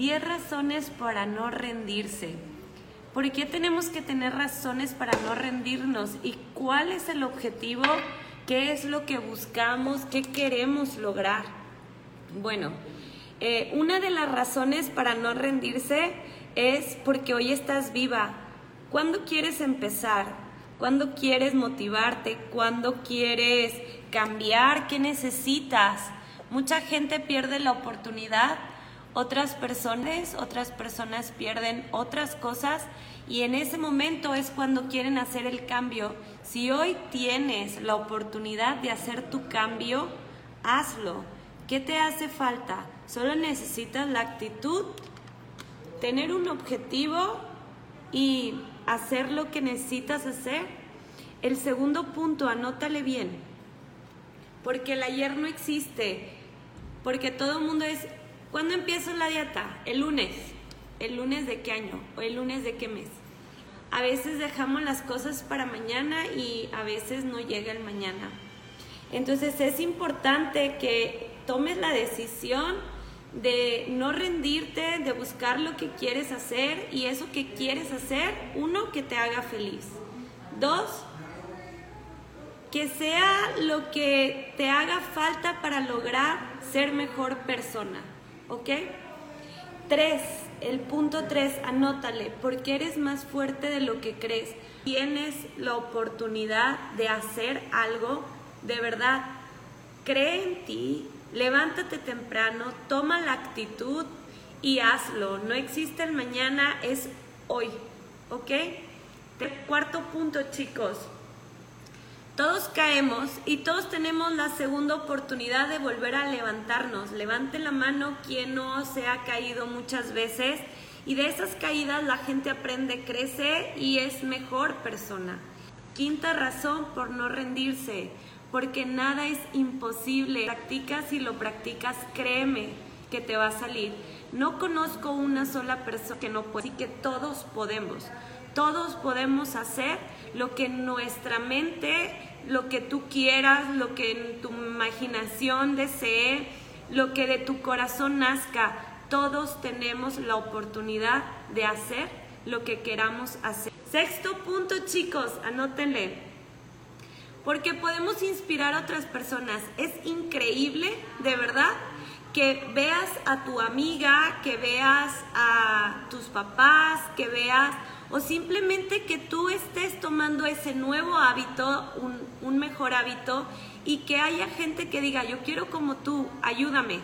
[0.00, 2.34] 10 razones para no rendirse.
[3.12, 6.12] ¿Por qué tenemos que tener razones para no rendirnos?
[6.22, 7.82] ¿Y cuál es el objetivo?
[8.46, 10.06] ¿Qué es lo que buscamos?
[10.06, 11.44] ¿Qué queremos lograr?
[12.40, 12.72] Bueno,
[13.40, 16.14] eh, una de las razones para no rendirse
[16.54, 18.30] es porque hoy estás viva.
[18.88, 20.28] ¿Cuándo quieres empezar?
[20.78, 22.38] ¿Cuándo quieres motivarte?
[22.50, 23.74] ¿Cuándo quieres
[24.10, 24.86] cambiar?
[24.86, 26.00] ¿Qué necesitas?
[26.48, 28.56] Mucha gente pierde la oportunidad
[29.14, 32.84] otras personas, otras personas pierden otras cosas
[33.28, 36.14] y en ese momento es cuando quieren hacer el cambio.
[36.42, 40.08] Si hoy tienes la oportunidad de hacer tu cambio,
[40.62, 41.24] hazlo.
[41.66, 42.86] ¿Qué te hace falta?
[43.06, 44.86] Solo necesitas la actitud,
[46.00, 47.36] tener un objetivo
[48.12, 50.66] y hacer lo que necesitas hacer.
[51.42, 53.30] El segundo punto, anótale bien,
[54.62, 56.30] porque el ayer no existe,
[57.02, 58.06] porque todo el mundo es
[58.50, 59.80] ¿Cuándo empiezo la dieta?
[59.84, 60.34] El lunes.
[60.98, 62.00] ¿El lunes de qué año?
[62.16, 63.06] ¿O el lunes de qué mes?
[63.92, 68.30] A veces dejamos las cosas para mañana y a veces no llega el mañana.
[69.12, 72.76] Entonces es importante que tomes la decisión
[73.32, 78.90] de no rendirte, de buscar lo que quieres hacer y eso que quieres hacer, uno,
[78.90, 79.86] que te haga feliz.
[80.58, 81.04] Dos,
[82.72, 88.00] que sea lo que te haga falta para lograr ser mejor persona.
[88.50, 88.68] ¿Ok?
[89.88, 90.22] Tres,
[90.60, 94.54] el punto tres, anótale, porque eres más fuerte de lo que crees.
[94.84, 98.22] Tienes la oportunidad de hacer algo
[98.62, 99.24] de verdad.
[100.04, 104.06] Cree en ti, levántate temprano, toma la actitud
[104.62, 105.38] y hazlo.
[105.38, 107.08] No existe el mañana, es
[107.48, 107.68] hoy,
[108.30, 108.50] ¿ok?
[109.66, 110.98] Cuarto punto, chicos,
[112.40, 117.12] todos caemos y todos tenemos la segunda oportunidad de volver a levantarnos.
[117.12, 120.58] Levante la mano quien no se ha caído muchas veces
[121.04, 125.38] y de esas caídas la gente aprende, crece y es mejor persona.
[125.94, 128.10] Quinta razón por no rendirse,
[128.50, 130.46] porque nada es imposible.
[130.46, 132.70] Practicas y lo practicas, créeme
[133.10, 133.92] que te va a salir.
[134.32, 138.06] No conozco una sola persona que no pueda, así que todos podemos.
[138.54, 139.98] Todos podemos hacer
[140.34, 146.46] lo que nuestra mente lo que tú quieras, lo que en tu imaginación desee,
[146.90, 148.76] lo que de tu corazón nazca.
[149.08, 151.24] Todos tenemos la oportunidad
[151.54, 152.08] de hacer
[152.46, 153.72] lo que queramos hacer.
[153.90, 156.18] Sexto punto, chicos, anótenle.
[157.44, 159.62] Porque podemos inspirar a otras personas.
[159.78, 161.70] Es increíble, de verdad,
[162.32, 167.74] que veas a tu amiga, que veas a tus papás, que veas
[168.10, 169.39] o simplemente que tú
[170.20, 171.94] tomando ese nuevo hábito,
[172.42, 173.46] un, mejor hábito,
[173.86, 177.00] y que haya gente que diga, yo quiero como tú, ayúdame.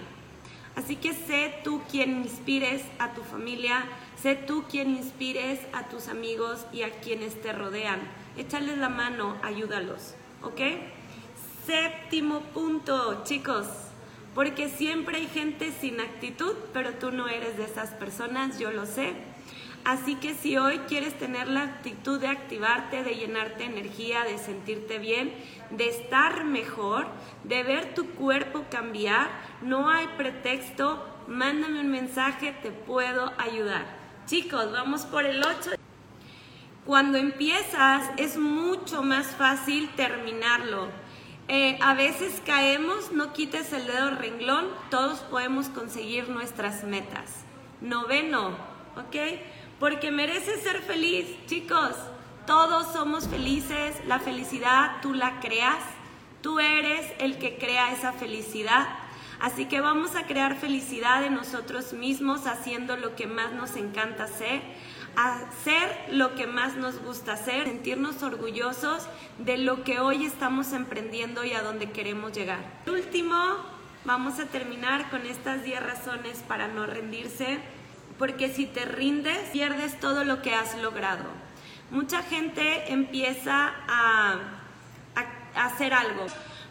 [0.75, 3.87] Así que sé tú quien inspires a tu familia,
[4.21, 8.01] sé tú quien inspires a tus amigos y a quienes te rodean.
[8.37, 10.13] Échales la mano, ayúdalos,
[10.43, 10.61] ¿ok?
[11.65, 13.67] Séptimo punto, chicos,
[14.35, 18.85] porque siempre hay gente sin actitud, pero tú no eres de esas personas, yo lo
[18.85, 19.15] sé.
[19.87, 24.37] Así que si hoy quieres tener la actitud de activarte, de llenarte de energía, de
[24.37, 25.33] sentirte bien,
[25.71, 27.07] de estar mejor,
[27.45, 29.31] de ver tu cuerpo cambiar,
[29.63, 33.87] no hay pretexto, mándame un mensaje, te puedo ayudar.
[34.27, 35.77] Chicos, vamos por el 8.
[36.85, 40.89] Cuando empiezas es mucho más fácil terminarlo.
[41.47, 47.45] Eh, a veces caemos, no quites el dedo renglón, todos podemos conseguir nuestras metas.
[47.81, 48.49] Noveno,
[48.97, 49.15] ¿ok?
[49.79, 51.95] Porque mereces ser feliz, chicos.
[52.47, 55.83] Todos somos felices, la felicidad tú la creas,
[56.43, 58.87] tú eres el que crea esa felicidad.
[59.41, 64.25] Así que vamos a crear felicidad en nosotros mismos haciendo lo que más nos encanta
[64.25, 64.63] hacer,
[65.17, 69.07] hacer lo que más nos gusta hacer, sentirnos orgullosos
[69.39, 72.61] de lo que hoy estamos emprendiendo y a dónde queremos llegar.
[72.87, 73.37] último,
[74.05, 77.59] vamos a terminar con estas 10 razones para no rendirse
[78.19, 81.25] porque si te rindes, pierdes todo lo que has logrado.
[81.91, 84.41] Mucha gente empieza a,
[85.55, 86.27] hacer algo,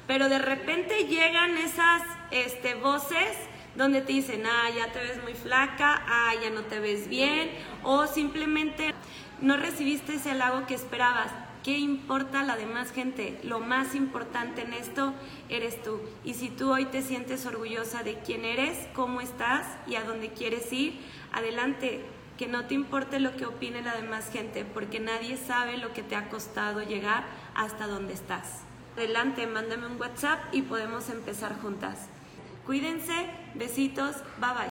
[0.06, 3.36] pero de repente llegan esas este, voces
[3.76, 7.52] donde te dicen, ah, ya te ves muy flaca, ah, ya no te ves bien,
[7.84, 8.94] o simplemente
[9.42, 11.32] no recibiste ese halago que esperabas.
[11.64, 13.40] ¿Qué importa la demás gente?
[13.44, 15.14] Lo más importante en esto
[15.50, 16.00] eres tú.
[16.24, 20.30] Y si tú hoy te sientes orgullosa de quién eres, cómo estás y a dónde
[20.30, 21.00] quieres ir,
[21.34, 22.06] adelante.
[22.38, 26.04] Que no te importe lo que opine la demás gente, porque nadie sabe lo que
[26.04, 27.24] te ha costado llegar
[27.56, 28.62] hasta donde estás.
[28.96, 32.08] Adelante, mándame un WhatsApp y podemos empezar juntas.
[32.66, 34.75] Cuídense, besitos, bye bye.